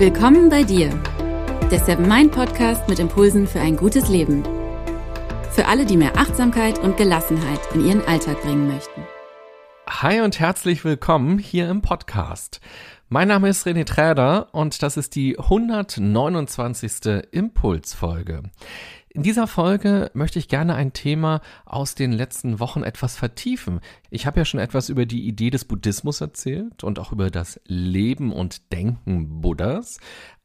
[0.00, 0.88] Willkommen bei dir,
[1.70, 4.42] der Seven Mind Podcast mit Impulsen für ein gutes Leben.
[5.50, 9.02] Für alle, die mehr Achtsamkeit und Gelassenheit in ihren Alltag bringen möchten.
[9.90, 12.62] Hi und herzlich willkommen hier im Podcast.
[13.10, 17.22] Mein Name ist René Träder und das ist die 129.
[17.30, 18.44] Impulsfolge.
[19.12, 23.80] In dieser Folge möchte ich gerne ein Thema aus den letzten Wochen etwas vertiefen.
[24.08, 27.60] Ich habe ja schon etwas über die Idee des Buddhismus erzählt und auch über das
[27.64, 29.98] Leben und Denken Buddhas.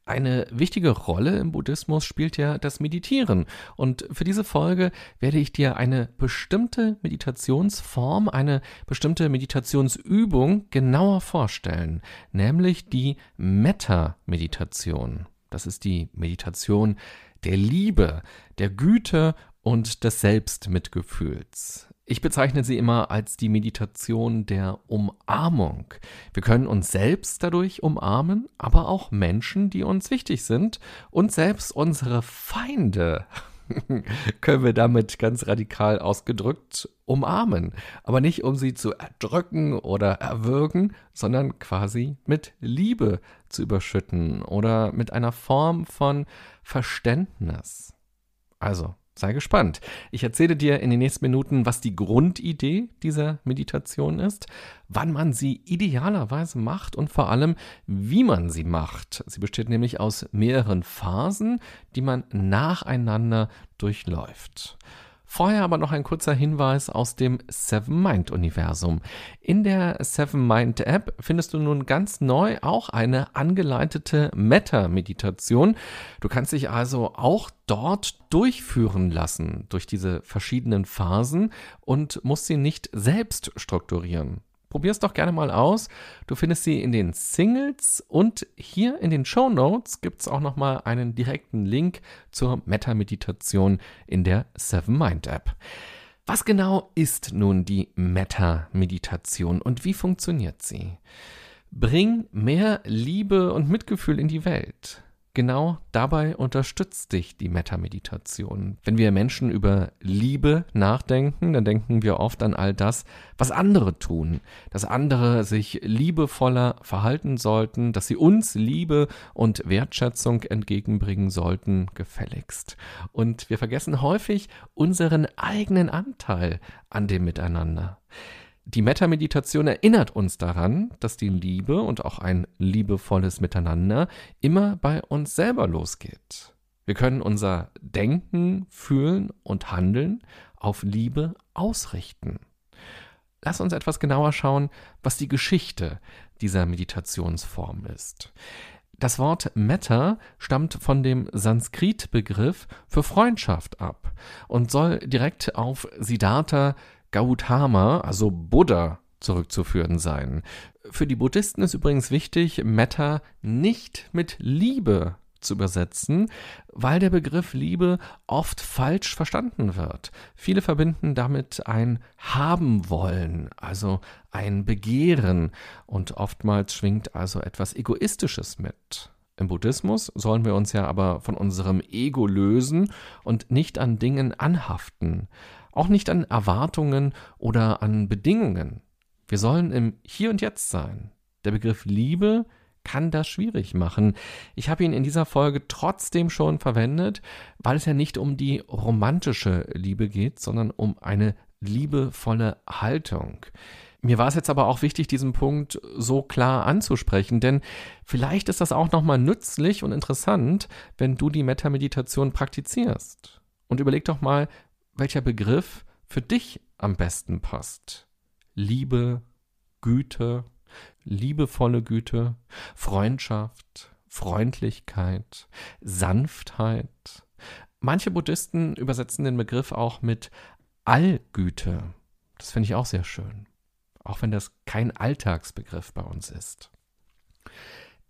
[0.04, 3.46] Eine wichtige Rolle im Buddhismus spielt ja das Meditieren.
[3.76, 12.02] Und für diese Folge werde ich dir eine bestimmte Meditationsform, eine bestimmte Meditationsübung genauer vorstellen,
[12.32, 15.26] nämlich die Metta-Meditation.
[15.50, 16.96] Das ist die Meditation
[17.46, 18.22] der Liebe,
[18.58, 21.88] der Güte und des Selbstmitgefühls.
[22.04, 25.94] Ich bezeichne sie immer als die Meditation der Umarmung.
[26.34, 30.80] Wir können uns selbst dadurch umarmen, aber auch Menschen, die uns wichtig sind
[31.10, 33.26] und selbst unsere Feinde
[34.40, 37.72] können wir damit ganz radikal ausgedrückt umarmen.
[38.02, 44.92] Aber nicht, um sie zu erdrücken oder erwürgen, sondern quasi mit Liebe zu überschütten oder
[44.92, 46.26] mit einer Form von
[46.62, 47.94] Verständnis.
[48.58, 49.80] Also, sei gespannt.
[50.10, 54.46] Ich erzähle dir in den nächsten Minuten, was die Grundidee dieser Meditation ist,
[54.88, 59.24] wann man sie idealerweise macht und vor allem, wie man sie macht.
[59.26, 61.60] Sie besteht nämlich aus mehreren Phasen,
[61.94, 64.78] die man nacheinander durchläuft.
[65.26, 69.00] Vorher aber noch ein kurzer Hinweis aus dem Seven Mind Universum.
[69.40, 75.76] In der Seven Mind App findest du nun ganz neu auch eine angeleitete Meta-Meditation.
[76.20, 82.56] Du kannst dich also auch dort durchführen lassen durch diese verschiedenen Phasen und musst sie
[82.56, 84.40] nicht selbst strukturieren.
[84.68, 85.88] Probier es doch gerne mal aus.
[86.26, 90.40] Du findest sie in den Singles und hier in den Show Notes gibt es auch
[90.40, 92.00] nochmal einen direkten Link
[92.30, 95.54] zur Meta-Meditation in der Seven Mind App.
[96.26, 100.98] Was genau ist nun die Meta-Meditation und wie funktioniert sie?
[101.70, 105.04] Bring mehr Liebe und Mitgefühl in die Welt.
[105.36, 108.78] Genau dabei unterstützt dich die Metameditation.
[108.84, 113.04] Wenn wir Menschen über Liebe nachdenken, dann denken wir oft an all das,
[113.36, 120.42] was andere tun, dass andere sich liebevoller verhalten sollten, dass sie uns Liebe und Wertschätzung
[120.44, 122.78] entgegenbringen sollten, gefälligst.
[123.12, 127.98] Und wir vergessen häufig unseren eigenen Anteil an dem Miteinander.
[128.68, 134.08] Die Metameditation erinnert uns daran, dass die Liebe und auch ein liebevolles Miteinander
[134.40, 136.52] immer bei uns selber losgeht.
[136.84, 140.20] Wir können unser Denken, Fühlen und Handeln
[140.56, 142.40] auf Liebe ausrichten.
[143.40, 144.70] Lass uns etwas genauer schauen,
[145.00, 146.00] was die Geschichte
[146.40, 148.32] dieser Meditationsform ist.
[148.98, 154.12] Das Wort Metta stammt von dem Sanskrit-Begriff für Freundschaft ab
[154.48, 156.74] und soll direkt auf Siddhartha
[157.16, 160.42] Gautama, also Buddha, zurückzuführen sein.
[160.90, 166.30] Für die Buddhisten ist übrigens wichtig, Metta nicht mit Liebe zu übersetzen,
[166.74, 170.10] weil der Begriff Liebe oft falsch verstanden wird.
[170.34, 174.00] Viele verbinden damit ein haben wollen, also
[174.30, 175.52] ein Begehren
[175.86, 179.10] und oftmals schwingt also etwas Egoistisches mit.
[179.38, 182.92] Im Buddhismus sollen wir uns ja aber von unserem Ego lösen
[183.24, 185.28] und nicht an Dingen anhaften
[185.76, 188.80] auch nicht an Erwartungen oder an Bedingungen.
[189.28, 191.10] Wir sollen im Hier und Jetzt sein.
[191.44, 192.46] Der Begriff Liebe
[192.84, 194.14] kann das schwierig machen.
[194.54, 197.20] Ich habe ihn in dieser Folge trotzdem schon verwendet,
[197.58, 203.44] weil es ja nicht um die romantische Liebe geht, sondern um eine liebevolle Haltung.
[204.02, 207.60] Mir war es jetzt aber auch wichtig, diesen Punkt so klar anzusprechen, denn
[208.04, 213.40] vielleicht ist das auch nochmal nützlich und interessant, wenn du die Metameditation praktizierst.
[213.66, 214.46] Und überleg doch mal,
[214.96, 218.08] welcher Begriff für dich am besten passt.
[218.54, 219.22] Liebe,
[219.80, 220.44] Güte,
[221.04, 222.36] liebevolle Güte,
[222.74, 225.48] Freundschaft, Freundlichkeit,
[225.80, 227.24] Sanftheit.
[227.80, 230.30] Manche Buddhisten übersetzen den Begriff auch mit
[230.84, 231.94] Allgüte.
[232.38, 233.46] Das finde ich auch sehr schön.
[234.02, 236.70] Auch wenn das kein Alltagsbegriff bei uns ist.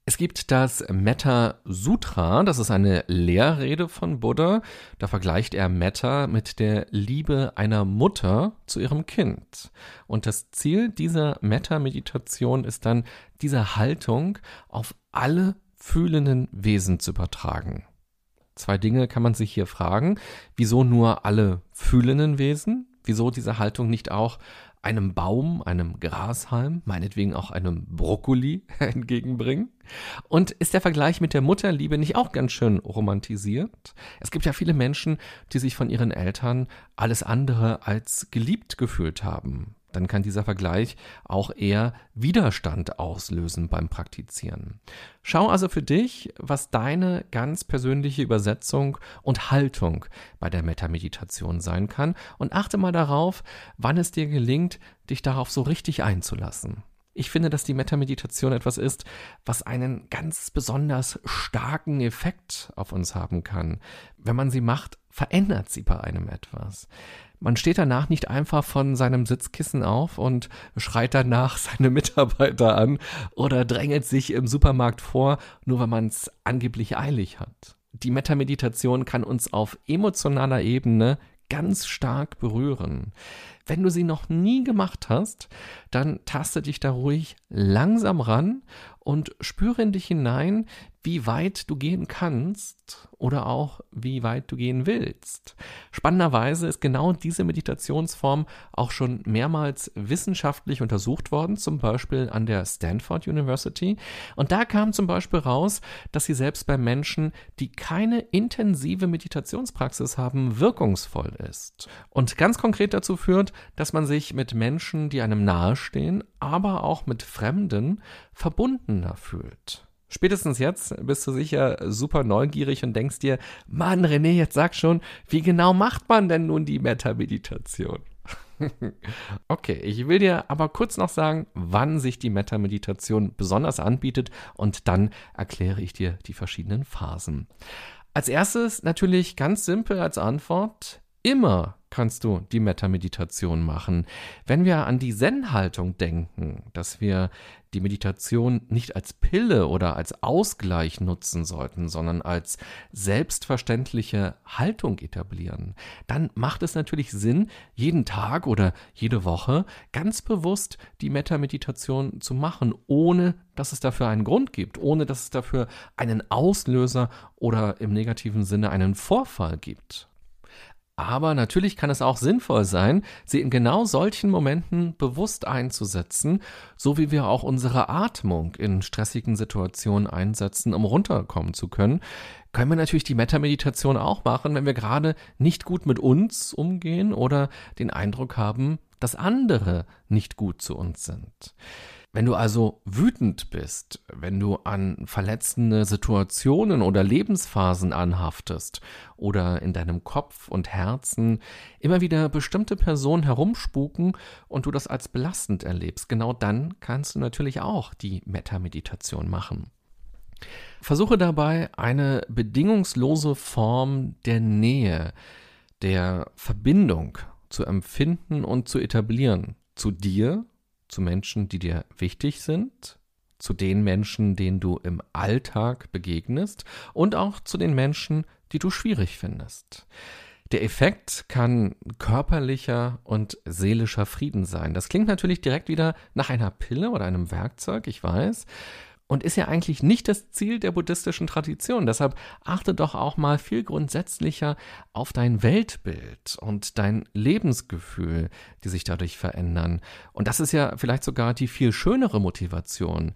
[0.09, 4.63] Es gibt das Metta Sutra, das ist eine Lehrrede von Buddha.
[5.01, 9.73] Da vergleicht er Metta mit der Liebe einer Mutter zu ihrem Kind.
[10.07, 13.03] Und das Ziel dieser Metta-Meditation ist dann,
[13.43, 14.39] diese Haltung
[14.69, 17.85] auf alle fühlenden Wesen zu übertragen.
[18.55, 20.21] Zwei Dinge kann man sich hier fragen.
[20.55, 22.87] Wieso nur alle fühlenden Wesen?
[23.03, 24.39] Wieso diese Haltung nicht auch
[24.87, 29.71] einem Baum, einem Grashalm, meinetwegen auch einem Brokkoli entgegenbringen?
[30.29, 33.95] Und ist der Vergleich mit der Mutterliebe nicht auch ganz schön romantisiert?
[34.21, 35.19] Es gibt ja viele Menschen,
[35.53, 40.97] die sich von ihren Eltern alles andere als geliebt gefühlt haben dann kann dieser Vergleich
[41.25, 44.79] auch eher Widerstand auslösen beim Praktizieren.
[45.23, 50.05] Schau also für dich, was deine ganz persönliche Übersetzung und Haltung
[50.39, 53.43] bei der Metameditation sein kann und achte mal darauf,
[53.79, 54.79] wann es dir gelingt,
[55.09, 56.83] dich darauf so richtig einzulassen.
[57.19, 59.07] Ich finde, dass die Metameditation etwas ist,
[59.47, 63.81] was einen ganz besonders starken Effekt auf uns haben kann.
[64.19, 66.89] Wenn man sie macht, verändert sie bei einem etwas.
[67.41, 72.99] Man steht danach nicht einfach von seinem Sitzkissen auf und schreit danach seine Mitarbeiter an
[73.35, 77.77] oder drängelt sich im Supermarkt vor, nur weil man es angeblich eilig hat.
[77.95, 81.17] Die Metameditation kann uns auf emotionaler Ebene
[81.49, 83.13] ganz stark berühren.
[83.67, 85.49] Wenn du sie noch nie gemacht hast,
[85.91, 88.63] dann taste dich da ruhig langsam ran
[89.07, 90.67] und spüre in dich hinein,
[91.05, 95.55] wie weit du gehen kannst oder auch wie weit du gehen willst.
[95.93, 102.67] Spannenderweise ist genau diese Meditationsform auch schon mehrmals wissenschaftlich untersucht worden, zum Beispiel an der
[102.67, 103.97] Stanford University.
[104.35, 105.81] Und da kam zum Beispiel raus,
[106.11, 107.31] dass sie selbst bei Menschen,
[107.61, 111.89] die keine intensive Meditationspraxis haben, wirkungsvoll ist.
[112.11, 117.07] Und ganz konkret dazu führt, dass man sich mit Menschen, die einem nahestehen, aber auch
[117.07, 118.03] mit Fremden
[118.97, 119.87] verbundener fühlt.
[120.09, 125.01] Spätestens jetzt bist du sicher super neugierig und denkst dir, Mann, René, jetzt sag schon,
[125.29, 127.99] wie genau macht man denn nun die Meta-Meditation?
[129.49, 134.87] okay, ich will dir aber kurz noch sagen, wann sich die Meta-Meditation besonders anbietet und
[134.89, 137.49] dann erkläre ich dir die verschiedenen Phasen.
[138.15, 144.07] Als erstes natürlich ganz simpel als Antwort, immer kannst du die Metameditation machen.
[144.47, 147.31] Wenn wir an die Zen-Haltung denken, dass wir
[147.75, 152.59] die Meditation nicht als Pille oder als Ausgleich nutzen sollten, sondern als
[152.93, 155.75] selbstverständliche Haltung etablieren,
[156.07, 162.35] dann macht es natürlich Sinn, jeden Tag oder jede Woche ganz bewusst die Metameditation zu
[162.35, 165.67] machen, ohne dass es dafür einen Grund gibt, ohne dass es dafür
[165.97, 170.09] einen Auslöser oder im negativen Sinne einen Vorfall gibt.
[170.99, 176.41] Aber natürlich kann es auch sinnvoll sein, sie in genau solchen Momenten bewusst einzusetzen,
[176.79, 182.01] so wie wir auch unsere Atmung in stressigen Situationen einsetzen, um runterkommen zu können.
[182.53, 187.13] Können wir natürlich die Metameditation auch machen, wenn wir gerade nicht gut mit uns umgehen
[187.13, 191.55] oder den Eindruck haben, dass andere nicht gut zu uns sind.
[192.17, 198.81] Wenn du also wütend bist, wenn du an verletzende Situationen oder Lebensphasen anhaftest
[199.19, 201.43] oder in deinem Kopf und Herzen
[201.79, 204.17] immer wieder bestimmte Personen herumspuken
[204.49, 209.71] und du das als belastend erlebst, genau dann kannst du natürlich auch die Metameditation machen.
[210.81, 215.13] Versuche dabei eine bedingungslose Form der Nähe,
[215.83, 217.19] der Verbindung
[217.51, 220.47] zu empfinden und zu etablieren zu dir
[220.97, 222.99] zu Menschen, die dir wichtig sind,
[223.37, 226.65] zu den Menschen, denen du im Alltag begegnest
[226.95, 229.87] und auch zu den Menschen, die du schwierig findest.
[230.53, 234.73] Der Effekt kann körperlicher und seelischer Frieden sein.
[234.73, 238.47] Das klingt natürlich direkt wieder nach einer Pille oder einem Werkzeug, ich weiß
[239.09, 241.87] und ist ja eigentlich nicht das Ziel der buddhistischen Tradition.
[241.87, 244.57] Deshalb achte doch auch mal viel grundsätzlicher
[244.93, 248.31] auf dein Weltbild und dein Lebensgefühl,
[248.65, 249.81] die sich dadurch verändern.
[250.13, 253.15] Und das ist ja vielleicht sogar die viel schönere Motivation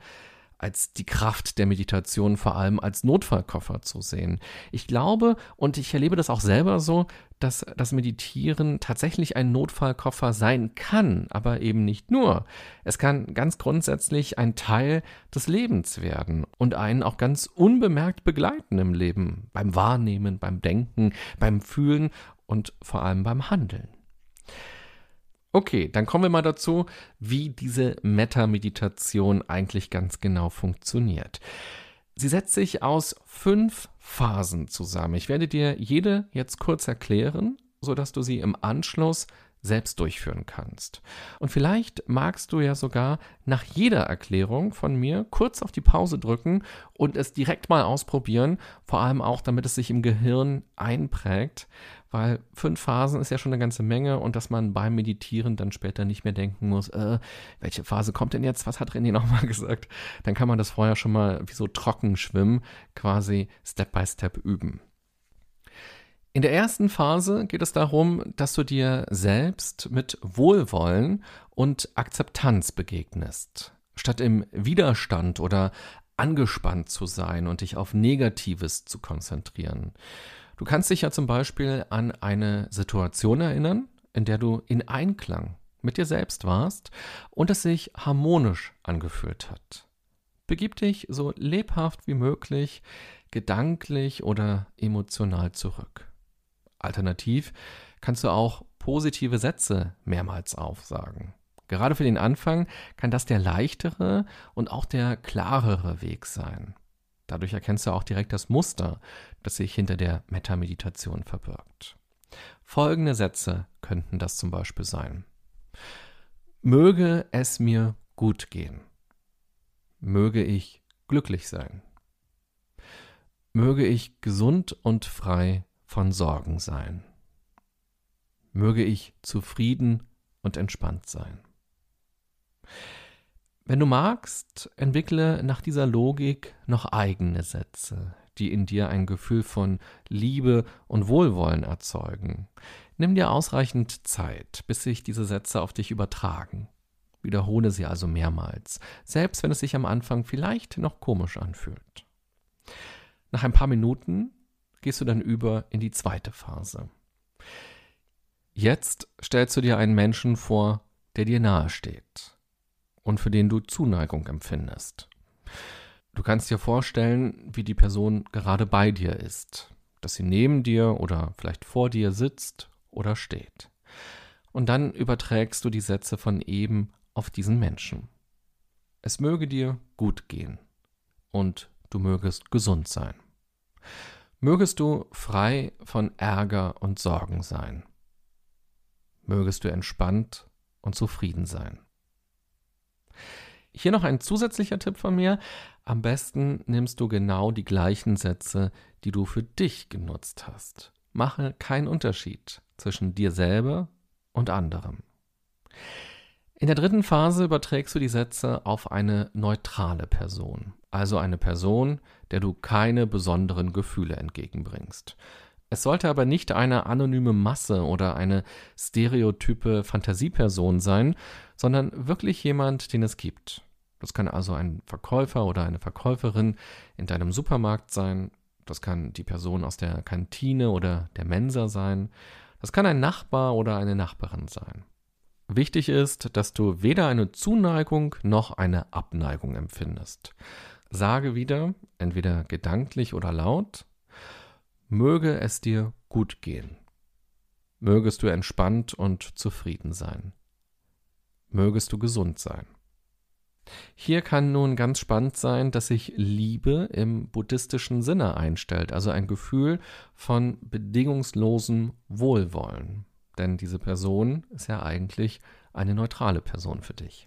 [0.61, 4.41] als die Kraft der Meditation vor allem als Notfallkoffer zu sehen.
[4.73, 7.07] Ich glaube und ich erlebe das auch selber so,
[7.39, 12.45] dass das Meditieren tatsächlich ein Notfallkoffer sein kann, aber eben nicht nur.
[12.85, 15.03] Es kann ganz grundsätzlich ein Teil
[15.35, 21.15] des Lebens werden und einen auch ganz unbemerkt begleiten im Leben, beim Wahrnehmen, beim Denken,
[21.39, 22.11] beim Fühlen
[22.47, 23.89] und vor allem beim Handeln.
[25.53, 26.87] Okay, dann kommen wir mal dazu,
[27.19, 31.41] wie diese Meta-Meditation eigentlich ganz genau funktioniert.
[32.15, 35.15] Sie setzt sich aus fünf Phasen zusammen.
[35.15, 39.27] Ich werde dir jede jetzt kurz erklären, sodass du sie im Anschluss
[39.63, 41.03] selbst durchführen kannst.
[41.39, 46.19] Und vielleicht magst du ja sogar nach jeder Erklärung von mir kurz auf die Pause
[46.19, 46.63] drücken
[46.95, 51.69] und es direkt mal ausprobieren, vor allem auch, damit es sich im Gehirn einprägt,
[52.11, 55.73] weil fünf Phasen ist ja schon eine ganze Menge und dass man beim Meditieren dann
[55.73, 57.19] später nicht mehr denken muss, äh,
[57.61, 59.89] welche Phase kommt denn jetzt, was hat René nochmal gesagt,
[60.25, 62.63] dann kann man das vorher schon mal wie so trocken schwimmen,
[62.95, 64.81] quasi Step by Step üben.
[66.33, 72.71] In der ersten Phase geht es darum, dass du dir selbst mit Wohlwollen und Akzeptanz
[72.71, 75.73] begegnest, statt im Widerstand oder
[76.17, 79.93] angespannt zu sein und dich auf Negatives zu konzentrieren.
[80.57, 85.57] Du kannst dich ja zum Beispiel an eine Situation erinnern, in der du in Einklang
[85.83, 86.93] mit dir selbst warst
[87.31, 89.89] und es sich harmonisch angefühlt hat.
[90.47, 92.83] Begib dich so lebhaft wie möglich,
[93.33, 96.10] gedanklich oder emotional zurück.
[96.81, 97.53] Alternativ
[98.01, 101.35] kannst du auch positive Sätze mehrmals aufsagen.
[101.69, 106.75] Gerade für den Anfang kann das der leichtere und auch der klarere Weg sein.
[107.29, 109.01] Dadurch erkennst du auch direkt das Muster,
[109.45, 111.97] das sich hinter der Metameditation verbirgt.
[112.65, 115.25] Folgende Sätze könnten das zum Beispiel sein.
[116.63, 118.81] Möge es mir gut gehen.
[120.01, 121.83] Möge ich glücklich sein.
[123.53, 127.03] Möge ich gesund und frei von Sorgen sein.
[128.53, 130.05] Möge ich zufrieden
[130.41, 131.41] und entspannt sein.
[133.65, 139.43] Wenn du magst, entwickle nach dieser Logik noch eigene Sätze, die in dir ein Gefühl
[139.43, 142.47] von Liebe und Wohlwollen erzeugen.
[142.97, 146.69] Nimm dir ausreichend Zeit, bis sich diese Sätze auf dich übertragen.
[147.21, 152.07] Wiederhole sie also mehrmals, selbst wenn es sich am Anfang vielleicht noch komisch anfühlt.
[153.33, 154.31] Nach ein paar Minuten
[154.81, 156.89] gehst du dann über in die zweite Phase.
[158.53, 160.83] Jetzt stellst du dir einen Menschen vor,
[161.17, 162.37] der dir nahe steht
[163.03, 165.09] und für den du Zuneigung empfindest.
[166.15, 171.01] Du kannst dir vorstellen, wie die Person gerade bei dir ist, dass sie neben dir
[171.01, 173.71] oder vielleicht vor dir sitzt oder steht.
[174.53, 178.09] Und dann überträgst du die Sätze von eben auf diesen Menschen.
[179.03, 180.59] Es möge dir gut gehen
[181.31, 183.15] und du mögest gesund sein.
[184.43, 187.85] Mögest du frei von Ärger und Sorgen sein.
[189.23, 190.49] Mögest du entspannt
[190.81, 191.79] und zufrieden sein.
[193.73, 195.39] Hier noch ein zusätzlicher Tipp von mir.
[195.85, 198.73] Am besten nimmst du genau die gleichen Sätze,
[199.05, 200.95] die du für dich genutzt hast.
[201.13, 203.89] Mache keinen Unterschied zwischen dir selber
[204.33, 205.03] und anderem.
[206.55, 212.01] In der dritten Phase überträgst du die Sätze auf eine neutrale Person, also eine Person,
[212.31, 215.17] der du keine besonderen Gefühle entgegenbringst.
[215.73, 218.43] Es sollte aber nicht eine anonyme Masse oder eine
[218.77, 221.15] stereotype Fantasieperson sein,
[221.55, 223.63] sondern wirklich jemand, den es gibt.
[224.01, 226.57] Das kann also ein Verkäufer oder eine Verkäuferin
[226.97, 228.33] in deinem Supermarkt sein.
[228.67, 232.11] Das kann die Person aus der Kantine oder der Mensa sein.
[232.61, 234.85] Das kann ein Nachbar oder eine Nachbarin sein.
[235.53, 240.33] Wichtig ist, dass du weder eine Zuneigung noch eine Abneigung empfindest.
[240.91, 243.85] Sage wieder, entweder gedanklich oder laut,
[244.89, 246.77] Möge es dir gut gehen.
[247.81, 250.33] Mögest du entspannt und zufrieden sein.
[251.49, 252.67] Mögest du gesund sein.
[253.95, 259.27] Hier kann nun ganz spannend sein, dass sich Liebe im buddhistischen Sinne einstellt, also ein
[259.27, 259.81] Gefühl
[260.15, 263.05] von bedingungslosem Wohlwollen.
[263.41, 265.41] Denn diese Person ist ja eigentlich
[265.73, 267.27] eine neutrale Person für dich.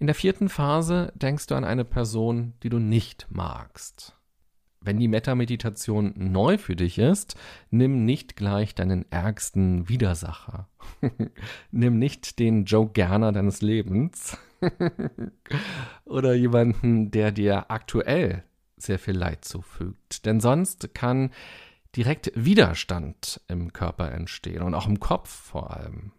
[0.00, 4.16] In der vierten Phase denkst du an eine Person, die du nicht magst.
[4.80, 7.36] Wenn die Metameditation neu für dich ist,
[7.70, 10.68] nimm nicht gleich deinen ärgsten Widersacher.
[11.70, 14.36] nimm nicht den Joe Gerner deines Lebens
[16.04, 18.42] oder jemanden, der dir aktuell
[18.76, 20.26] sehr viel Leid zufügt.
[20.26, 21.30] Denn sonst kann
[21.96, 26.12] direkt Widerstand im Körper entstehen und auch im Kopf vor allem.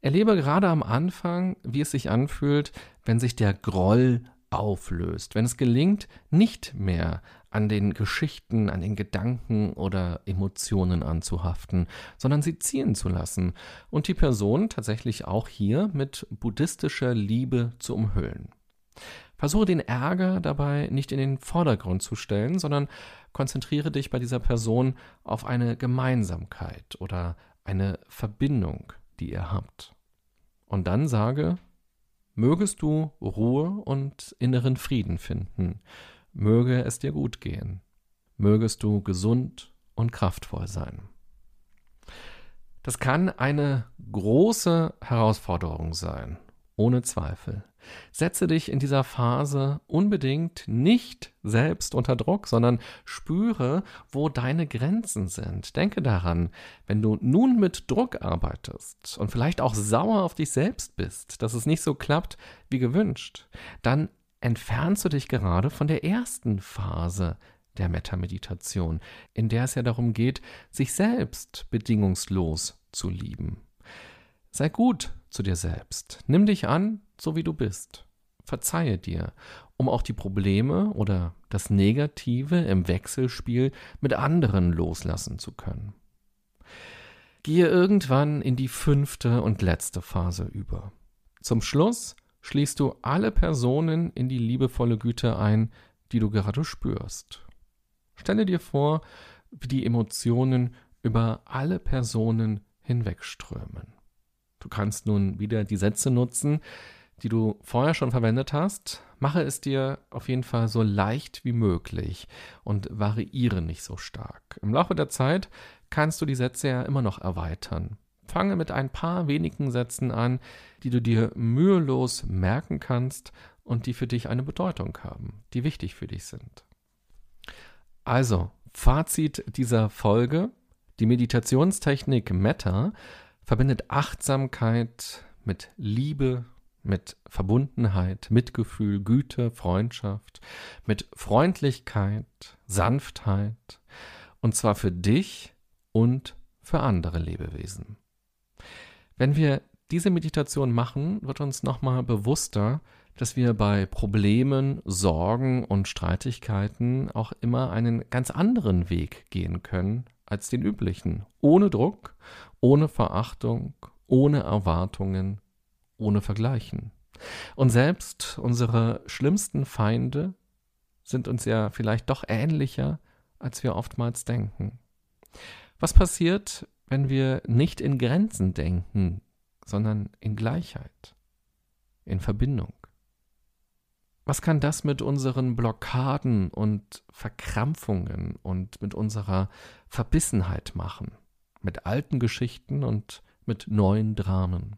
[0.00, 2.72] Erlebe gerade am Anfang, wie es sich anfühlt,
[3.04, 8.96] wenn sich der Groll auflöst, wenn es gelingt, nicht mehr an den Geschichten, an den
[8.96, 11.86] Gedanken oder Emotionen anzuhaften,
[12.18, 13.52] sondern sie ziehen zu lassen
[13.90, 18.48] und die Person tatsächlich auch hier mit buddhistischer Liebe zu umhüllen.
[19.36, 22.88] Versuche den Ärger dabei nicht in den Vordergrund zu stellen, sondern
[23.32, 24.94] konzentriere dich bei dieser Person
[25.24, 29.94] auf eine Gemeinsamkeit oder eine Verbindung, die ihr habt.
[30.66, 31.58] Und dann sage,
[32.34, 35.80] mögest du Ruhe und inneren Frieden finden,
[36.32, 37.80] möge es dir gut gehen,
[38.36, 41.08] mögest du gesund und kraftvoll sein.
[42.82, 46.38] Das kann eine große Herausforderung sein,
[46.76, 47.64] ohne Zweifel.
[48.12, 55.28] Setze dich in dieser Phase unbedingt nicht selbst unter Druck, sondern spüre, wo deine Grenzen
[55.28, 55.76] sind.
[55.76, 56.50] Denke daran,
[56.86, 61.54] wenn du nun mit Druck arbeitest und vielleicht auch sauer auf dich selbst bist, dass
[61.54, 62.36] es nicht so klappt
[62.70, 63.48] wie gewünscht,
[63.82, 64.08] dann
[64.40, 67.36] entfernst du dich gerade von der ersten Phase
[67.78, 69.00] der Metameditation,
[69.32, 73.62] in der es ja darum geht, sich selbst bedingungslos zu lieben.
[74.50, 76.20] Sei gut zu dir selbst.
[76.26, 78.06] Nimm dich an, so wie du bist.
[78.44, 79.32] Verzeihe dir,
[79.76, 85.94] um auch die Probleme oder das Negative im Wechselspiel mit anderen loslassen zu können.
[87.42, 90.92] Gehe irgendwann in die fünfte und letzte Phase über.
[91.40, 95.72] Zum Schluss schließt du alle Personen in die liebevolle Güte ein,
[96.12, 97.44] die du gerade spürst.
[98.14, 99.00] Stelle dir vor,
[99.50, 103.94] wie die Emotionen über alle Personen hinwegströmen.
[104.62, 106.60] Du kannst nun wieder die Sätze nutzen,
[107.22, 109.02] die du vorher schon verwendet hast.
[109.18, 112.28] Mache es dir auf jeden Fall so leicht wie möglich
[112.62, 114.60] und variiere nicht so stark.
[114.62, 115.48] Im Laufe der Zeit
[115.90, 117.98] kannst du die Sätze ja immer noch erweitern.
[118.24, 120.38] Fange mit ein paar wenigen Sätzen an,
[120.84, 123.32] die du dir mühelos merken kannst
[123.64, 126.64] und die für dich eine Bedeutung haben, die wichtig für dich sind.
[128.04, 130.50] Also, Fazit dieser Folge.
[131.00, 132.92] Die Meditationstechnik Metta
[133.44, 136.44] verbindet Achtsamkeit mit Liebe,
[136.82, 140.40] mit Verbundenheit, Mitgefühl, Güte, Freundschaft,
[140.86, 142.26] mit Freundlichkeit,
[142.66, 143.80] Sanftheit,
[144.40, 145.54] und zwar für dich
[145.92, 147.96] und für andere Lebewesen.
[149.16, 152.80] Wenn wir diese Meditation machen, wird uns nochmal bewusster,
[153.16, 160.06] dass wir bei Problemen, Sorgen und Streitigkeiten auch immer einen ganz anderen Weg gehen können
[160.32, 161.26] als den üblichen.
[161.42, 162.16] Ohne Druck,
[162.60, 163.74] ohne Verachtung,
[164.06, 165.42] ohne Erwartungen,
[165.98, 166.90] ohne Vergleichen.
[167.54, 170.32] Und selbst unsere schlimmsten Feinde
[171.04, 172.98] sind uns ja vielleicht doch ähnlicher,
[173.38, 174.78] als wir oftmals denken.
[175.78, 179.20] Was passiert, wenn wir nicht in Grenzen denken,
[179.66, 181.14] sondern in Gleichheit,
[182.06, 182.72] in Verbindung?
[184.32, 189.50] Was kann das mit unseren Blockaden und Verkrampfungen und mit unserer
[189.88, 191.12] Verbissenheit machen?
[191.60, 194.76] Mit alten Geschichten und mit neuen Dramen?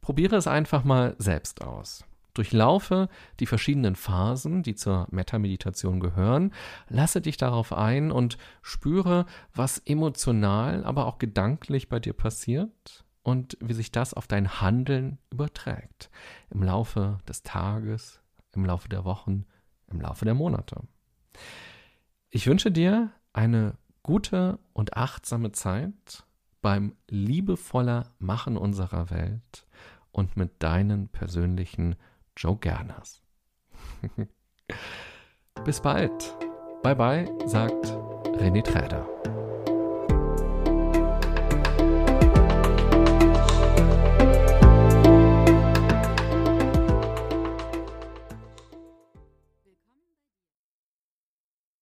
[0.00, 2.06] Probiere es einfach mal selbst aus.
[2.32, 6.50] Durchlaufe die verschiedenen Phasen, die zur Metameditation gehören,
[6.88, 13.58] lasse dich darauf ein und spüre, was emotional, aber auch gedanklich bei dir passiert und
[13.60, 16.08] wie sich das auf dein Handeln überträgt
[16.48, 18.23] im Laufe des Tages,
[18.56, 19.46] im Laufe der Wochen,
[19.88, 20.82] im Laufe der Monate.
[22.30, 26.24] Ich wünsche dir eine gute und achtsame Zeit
[26.62, 29.66] beim liebevoller Machen unserer Welt
[30.12, 31.96] und mit deinen persönlichen
[32.36, 33.22] Joe Gerners.
[35.64, 36.36] Bis bald.
[36.82, 37.86] Bye bye, sagt
[38.38, 39.13] René Träder.